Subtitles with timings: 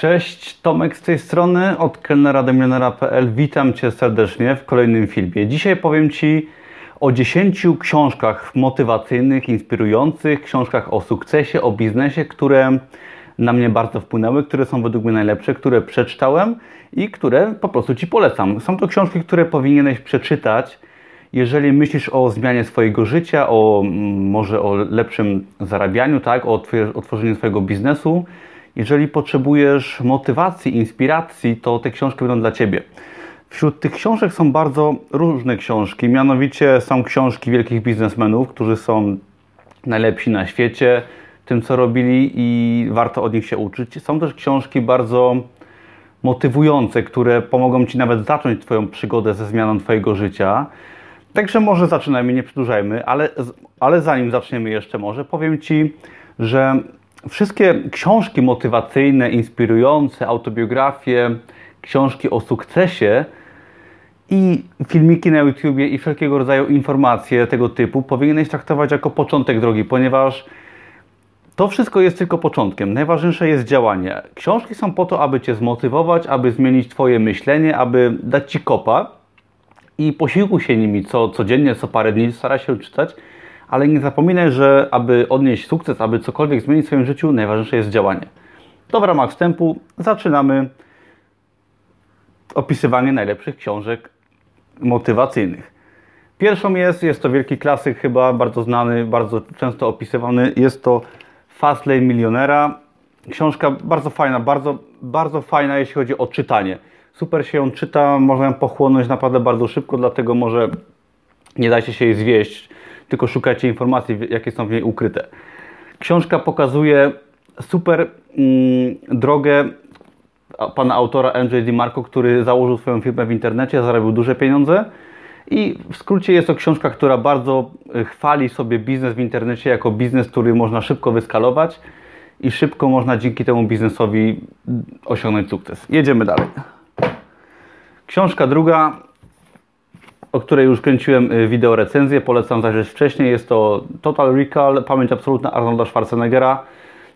[0.00, 3.32] Cześć, Tomek z tej strony od kelnera.pl.
[3.34, 5.46] Witam Cię serdecznie w kolejnym filmie.
[5.46, 6.48] Dzisiaj powiem Ci
[7.00, 12.78] o 10 książkach motywacyjnych, inspirujących, książkach o sukcesie, o biznesie, które
[13.38, 16.56] na mnie bardzo wpłynęły, które są według mnie najlepsze, które przeczytałem
[16.92, 18.60] i które po prostu Ci polecam.
[18.60, 20.78] Są to książki, które powinieneś przeczytać,
[21.32, 26.62] jeżeli myślisz o zmianie swojego życia, o mm, może o lepszym zarabianiu, tak, o
[26.94, 28.24] otworzeniu swojego biznesu.
[28.76, 32.82] Jeżeli potrzebujesz motywacji, inspiracji, to te książki będą dla Ciebie.
[33.48, 39.16] Wśród tych książek są bardzo różne książki, mianowicie są książki wielkich biznesmenów, którzy są
[39.86, 41.02] najlepsi na świecie,
[41.46, 44.02] tym co robili i warto od nich się uczyć.
[44.02, 45.36] Są też książki bardzo
[46.22, 50.66] motywujące, które pomogą Ci nawet zacząć Twoją przygodę ze zmianą Twojego życia.
[51.32, 53.28] Także może zaczynajmy, nie przedłużajmy, ale,
[53.80, 55.94] ale zanim zaczniemy jeszcze może, powiem Ci,
[56.38, 56.82] że
[57.28, 61.30] wszystkie książki motywacyjne, inspirujące, autobiografie,
[61.80, 63.24] książki o sukcesie
[64.30, 69.84] i filmiki na YouTubie i wszelkiego rodzaju informacje tego typu powinieneś traktować jako początek drogi,
[69.84, 70.44] ponieważ
[71.56, 72.92] to wszystko jest tylko początkiem.
[72.92, 74.22] Najważniejsze jest działanie.
[74.34, 79.10] Książki są po to, aby Cię zmotywować, aby zmienić Twoje myślenie, aby dać Ci kopa
[79.98, 83.14] i posiłkuj się nimi co, codziennie, co parę dni, staraj się czytać,
[83.70, 87.90] ale nie zapominaj, że aby odnieść sukces, aby cokolwiek zmienić w swoim życiu, najważniejsze jest
[87.90, 88.26] działanie.
[88.88, 90.68] To w ramach wstępu zaczynamy
[92.54, 94.10] opisywanie najlepszych książek
[94.80, 95.72] motywacyjnych.
[96.38, 100.52] Pierwszą jest, jest to wielki klasyk, chyba bardzo znany, bardzo często opisywany.
[100.56, 101.00] Jest to
[101.48, 102.78] Fastlane Milionera.
[103.30, 106.78] Książka bardzo fajna, bardzo, bardzo fajna, jeśli chodzi o czytanie.
[107.12, 110.68] Super się ją czyta, można ją pochłonąć naprawdę bardzo szybko, dlatego może
[111.58, 112.68] nie dajcie się jej zwieść,
[113.10, 115.26] tylko szukajcie informacji, jakie są w niej ukryte.
[115.98, 117.12] Książka pokazuje
[117.60, 118.00] super
[118.36, 119.64] mm, drogę
[120.74, 124.84] pana autora Andrzej DiMarco, który założył swoją firmę w internecie, zarobił duże pieniądze.
[125.50, 129.90] I w skrócie jest to książka, która bardzo e, chwali sobie biznes w internecie jako
[129.90, 131.80] biznes, który można szybko wyskalować
[132.40, 134.40] i szybko można dzięki temu biznesowi
[135.04, 135.86] osiągnąć sukces.
[135.88, 136.46] Jedziemy dalej.
[138.06, 138.96] Książka druga,
[140.32, 143.30] o której już kręciłem e, wideo recenzję, polecam zajrzeć wcześniej.
[143.30, 146.62] Jest to Total Recall, pamięć absolutna Arnolda Schwarzeneggera.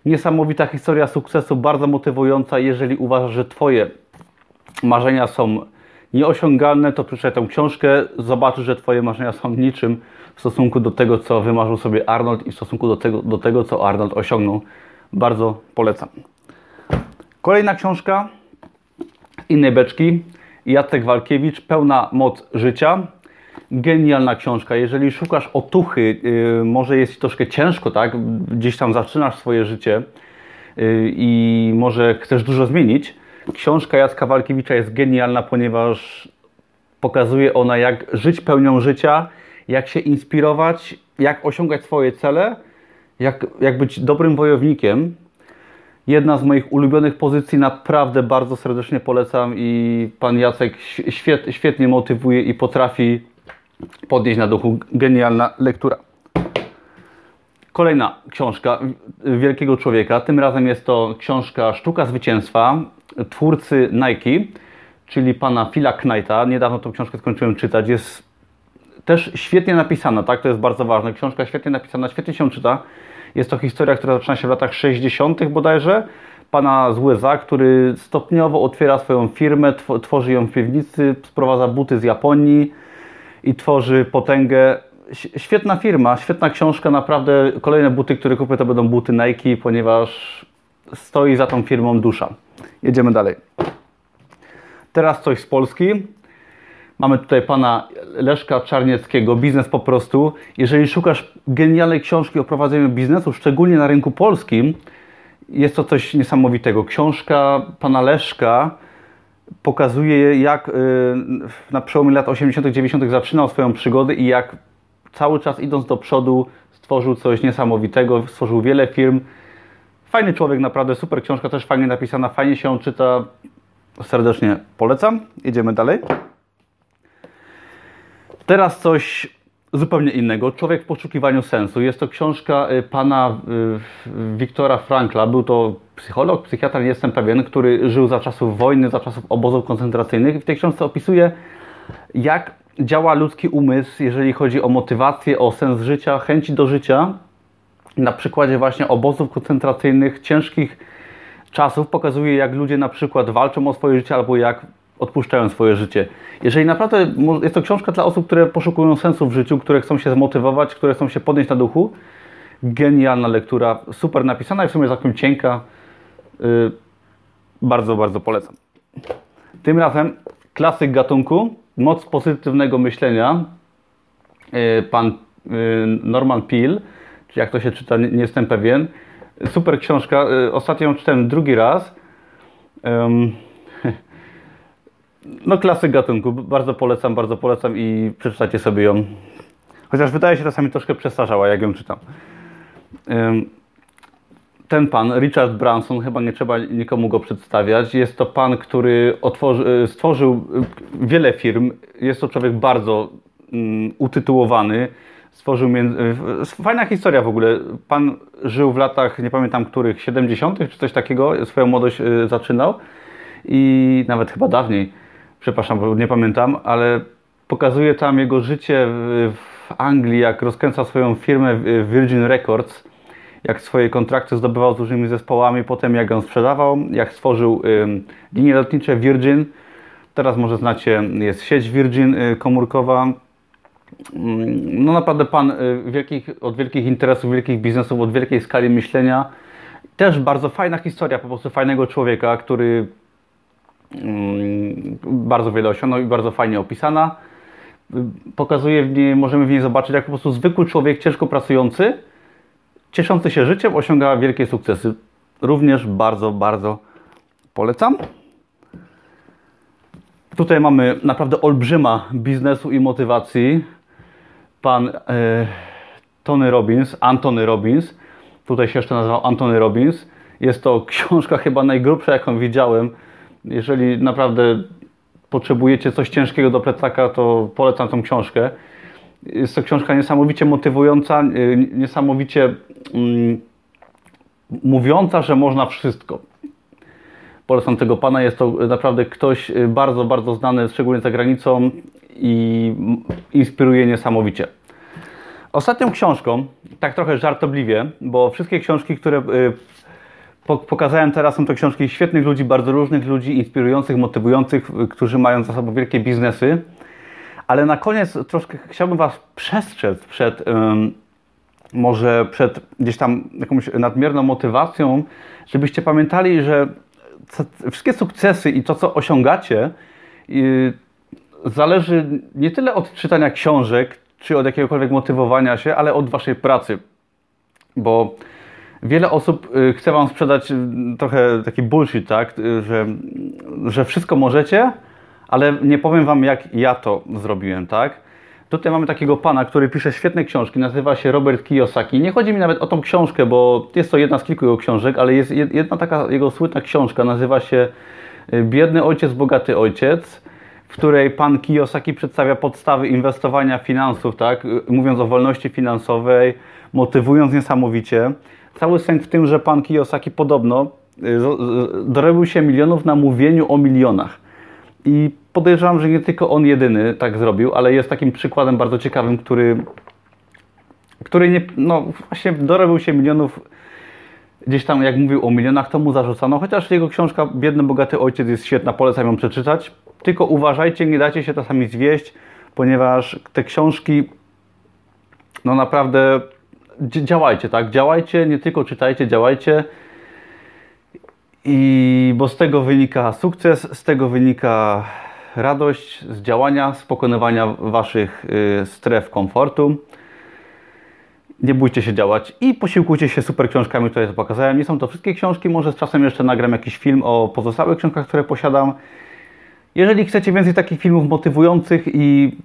[0.06, 2.58] Niesamowita historia sukcesu, bardzo motywująca.
[2.58, 3.91] Jeżeli uważasz, że Twoje
[4.82, 5.60] marzenia są
[6.14, 7.88] nieosiągalne, to przeczytaj tę książkę,
[8.19, 10.00] zobaczysz, że Twoje marzenia są niczym
[10.34, 13.64] w stosunku do tego, co wymarzył sobie Arnold i w stosunku do tego, do tego
[13.64, 14.62] co Arnold osiągnął.
[15.12, 16.08] Bardzo polecam.
[17.42, 18.28] Kolejna książka
[19.48, 20.22] innej beczki.
[20.66, 23.06] Jacek Walkiewicz, Pełna moc życia.
[23.70, 24.76] Genialna książka.
[24.76, 28.16] Jeżeli szukasz otuchy, yy, może jest troszkę ciężko, tak?
[28.47, 30.03] Gdzieś tam zaczynasz swoje życie
[30.76, 33.14] yy, i może chcesz dużo zmienić,
[33.53, 36.28] Książka Jacka Walkiewicza jest genialna, ponieważ
[37.00, 39.28] pokazuje ona, jak żyć pełnią życia,
[39.69, 42.56] jak się inspirować, jak osiągać swoje cele,
[43.19, 45.14] jak, jak być dobrym wojownikiem.
[46.06, 50.76] Jedna z moich ulubionych pozycji, naprawdę bardzo serdecznie polecam i pan Jacek
[51.09, 53.20] świet, świetnie motywuje i potrafi
[54.09, 54.78] podnieść na duchu.
[54.92, 55.97] Genialna lektura.
[57.72, 58.78] Kolejna książka
[59.25, 60.20] wielkiego człowieka.
[60.20, 62.82] Tym razem jest to książka Sztuka Zwycięstwa
[63.31, 64.44] twórcy Nike,
[65.06, 66.44] czyli pana Phila Knighta.
[66.44, 67.88] Niedawno tą książkę skończyłem czytać.
[67.88, 68.28] Jest
[69.04, 70.41] też świetnie napisana, tak?
[70.41, 71.12] To jest bardzo ważne.
[71.12, 72.82] Książka świetnie napisana, świetnie się czyta.
[73.34, 75.45] Jest to historia, która zaczyna się w latach 60.
[75.45, 76.09] bodajże.
[76.50, 82.03] Pana z USA, który stopniowo otwiera swoją firmę, tworzy ją w piwnicy, sprowadza buty z
[82.03, 82.72] Japonii
[83.45, 84.78] i tworzy potęgę.
[85.37, 90.47] Świetna firma, świetna książka, naprawdę kolejne buty, które kupię to będą buty Nike, ponieważ
[90.95, 92.34] stoi za tą firmą dusza.
[92.83, 93.34] Jedziemy dalej.
[94.93, 96.06] Teraz coś z Polski.
[96.99, 100.32] Mamy tutaj pana Leszka Czarnieckiego, biznes po prostu.
[100.59, 104.75] Jeżeli szukasz genialnej książki o prowadzeniu biznesu, szczególnie na rynku polskim,
[105.49, 106.84] jest to coś niesamowitego.
[106.84, 108.71] Książka pana Leszka
[109.63, 110.72] pokazuje, jak y,
[111.71, 113.10] na przełomie lat 80., 90.
[113.10, 114.57] zaczynał swoją przygodę i jak
[115.13, 119.21] cały czas idąc do przodu stworzył coś niesamowitego, stworzył wiele firm,
[120.15, 123.24] Fajny człowiek, naprawdę super książka, też fajnie napisana, fajnie się czyta.
[124.03, 125.21] Serdecznie polecam.
[125.45, 125.98] Jedziemy dalej.
[128.46, 129.28] Teraz coś
[129.72, 130.52] zupełnie innego.
[130.52, 131.80] Człowiek w poszukiwaniu sensu.
[131.80, 133.38] Jest to książka y, pana
[134.06, 135.26] y, Wiktora Frankla.
[135.26, 139.64] Był to psycholog, psychiatra, nie jestem pewien, który żył za czasów wojny, za czasów obozów
[139.64, 140.42] koncentracyjnych.
[140.42, 141.32] W tej książce opisuje,
[142.14, 147.14] jak działa ludzki umysł, jeżeli chodzi o motywację, o sens życia, chęci do życia
[147.96, 150.78] na przykładzie właśnie obozów koncentracyjnych, ciężkich
[151.50, 154.66] czasów pokazuje, jak ludzie na przykład walczą o swoje życie albo jak
[154.98, 156.06] odpuszczają swoje życie.
[156.42, 157.12] Jeżeli naprawdę
[157.42, 160.94] jest to książka dla osób, które poszukują sensu w życiu, które chcą się zmotywować, które
[160.94, 161.92] chcą się podnieść na duchu,
[162.62, 165.60] genialna lektura, super napisana i w sumie całkiem cienka.
[166.41, 166.72] Yy,
[167.62, 168.54] bardzo, bardzo polecam.
[169.62, 170.16] Tym razem
[170.54, 173.44] klasyk gatunku, moc pozytywnego myślenia,
[174.52, 175.06] yy, pan
[175.46, 175.52] yy,
[176.02, 176.80] Norman Peel,
[177.28, 178.88] czy jak to się czyta, nie, nie jestem pewien.
[179.46, 181.94] Super książka, yy, ostatnio ją czytałem drugi raz.
[185.47, 189.04] No klasyk gatunku, bardzo polecam, bardzo polecam i przeczytajcie sobie ją.
[189.88, 191.98] Chociaż wydaje się czasami troszkę przestarzała, jak ją czytam.
[194.68, 197.94] Ten pan, Richard Branson, chyba nie trzeba nikomu go przedstawiać.
[197.94, 200.47] Jest to pan, który otworzy, stworzył
[201.00, 201.70] wiele firm.
[202.00, 203.09] Jest to człowiek bardzo
[203.53, 204.88] um, utytułowany.
[205.30, 205.98] Stworzył między...
[206.44, 207.59] Fajna historia w ogóle.
[207.88, 210.59] Pan żył w latach, nie pamiętam których, 70.
[210.70, 211.47] czy coś takiego.
[211.47, 212.74] Swoją młodość y, zaczynał.
[213.44, 214.92] I nawet chyba dawniej
[215.44, 217.00] przepraszam, bo nie pamiętam, ale
[217.48, 218.86] pokazuje tam jego życie
[219.32, 221.60] w, Anglii, jak rozkręca swoją firmę
[221.91, 222.84] Virgin Records,
[223.44, 227.62] jak swoje kontrakty zdobywał z różnymi zespołami, potem jak ją sprzedawał, jak stworzył
[228.32, 229.44] linie lotnicze Virgin.
[230.14, 233.06] Teraz może znacie, jest sieć Virgin y, komórkowa.
[234.64, 239.24] No naprawdę pan y, wielkich, od wielkich interesów, wielkich biznesów, od wielkiej skali myślenia.
[239.96, 243.03] Też bardzo fajna historia po prostu fajnego człowieka, który Mm,
[245.04, 247.16] bardzo wiele osiągnął i bardzo fajnie opisana.
[248.36, 251.98] Pokazuje w niej, możemy w niej zobaczyć, jak po prostu zwykły człowiek, ciężko pracujący,
[252.92, 254.94] cieszący się życiem, osiąga wielkie sukcesy.
[255.42, 256.78] Również bardzo, bardzo
[257.54, 257.96] polecam.
[260.37, 263.64] Tutaj mamy naprawdę olbrzyma biznesu i motywacji.
[264.62, 265.46] Pan e,
[266.25, 267.94] Tony Robbins, Antony Robbins,
[268.46, 270.08] tutaj się jeszcze nazywał Antony Robbins.
[270.40, 272.90] Jest to książka chyba najgrubsza, jaką widziałem
[273.44, 274.62] jeżeli naprawdę
[275.30, 278.50] potrzebujecie coś ciężkiego do plecaka, to polecam tą książkę.
[279.23, 282.54] Jest to książka niesamowicie motywująca, y, niesamowicie
[282.94, 283.40] mm,
[284.64, 286.18] mówiąca, że można wszystko.
[287.46, 288.23] Polecam tego pana.
[288.23, 291.70] Jest to naprawdę ktoś y, bardzo, bardzo znany, szczególnie za granicą
[292.16, 292.75] i
[293.32, 294.46] inspiruje niesamowicie.
[295.52, 296.46] Ostatnią książką,
[296.80, 299.52] tak trochę żartobliwie, bo wszystkie książki, które y,
[300.46, 305.52] Pokazałem teraz, są to książki świetnych ludzi, bardzo różnych ludzi, inspirujących, motywujących, którzy mają za
[305.52, 306.62] sobą wielkie biznesy.
[307.46, 310.94] Ale na koniec troszkę chciałbym Was przestrzec przed, um,
[311.73, 315.02] może przed gdzieś tam jakąś nadmierną motywacją,
[315.46, 316.68] żebyście pamiętali, że
[317.70, 319.70] wszystkie sukcesy i to, co osiągacie,
[320.28, 320.73] yy,
[321.44, 326.78] zależy nie tyle od czytania książek, czy od jakiegokolwiek motywowania się, ale od Waszej pracy.
[327.76, 328.14] Bo
[328.85, 330.57] wiele osób y, chce Wam sprzedać y,
[330.99, 332.38] trochę taki bullshit, tak?
[332.38, 332.87] Y, że,
[333.66, 334.73] że wszystko możecie,
[335.28, 338.04] ale nie powiem Wam, jak ja to zrobiłem, tak?
[338.49, 342.00] Tutaj mamy takiego pana, który pisze świetne książki, nazywa się Robert Kiyosaki.
[342.00, 344.99] Nie chodzi mi nawet o tą książkę, bo jest to jedna z kilku jego książek,
[344.99, 347.69] ale jest jedna taka jego słynna książka, nazywa się
[348.33, 350.23] Biedny ojciec, bogaty ojciec,
[350.69, 354.47] w której pan Kiyosaki przedstawia podstawy inwestowania finansów, tak?
[354.69, 356.35] Mówiąc o wolności finansowej,
[356.73, 358.12] motywując niesamowicie.
[358.54, 361.02] Cały sens w tym, że pan Kiyosaki podobno y,
[361.85, 364.20] dorobił się milionów na mówieniu o milionach.
[364.84, 369.18] I podejrzewam, że nie tylko on jedyny tak zrobił, ale jest takim przykładem bardzo ciekawym,
[369.18, 369.56] który,
[371.04, 373.40] który nie, no właśnie dorobił się milionów
[374.46, 378.28] gdzieś tam, jak mówił o milionach, to mu zarzucano, chociaż jego książka Biedny, Bogaty Ojciec
[378.28, 379.73] jest świetna, polecam ją przeczytać.
[380.02, 382.14] Tylko uważajcie, nie dajcie się czasami zwieść,
[382.54, 384.04] ponieważ te książki
[385.44, 386.20] no naprawdę
[386.81, 387.71] działajcie, tak?
[387.71, 389.64] Działajcie, nie tylko czytajcie, działajcie.
[391.45, 394.85] I bo z tego wynika sukces, z tego wynika
[395.37, 398.25] radość z działania, z pokonywania waszych
[398.62, 399.76] y, stref komfortu.
[401.43, 404.59] Nie bójcie się działać i posiłkujcie się super książkami, które pokazałem.
[404.59, 408.07] Nie są to wszystkie książki, może z czasem jeszcze nagram jakiś film o pozostałych książkach,
[408.07, 408.73] które posiadam.
[409.75, 412.37] Jeżeli chcecie więcej takich filmów motywujących i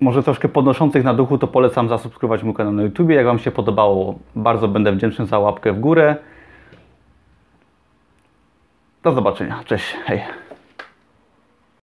[0.00, 3.10] może troszkę podnoszących na duchu, to polecam zasubskrybować mój kanał na YouTube.
[3.10, 6.16] Jak Wam się podobało, bardzo będę wdzięczny za łapkę w górę.
[9.02, 9.60] Do zobaczenia.
[9.64, 9.96] Cześć.
[10.04, 10.45] Hej.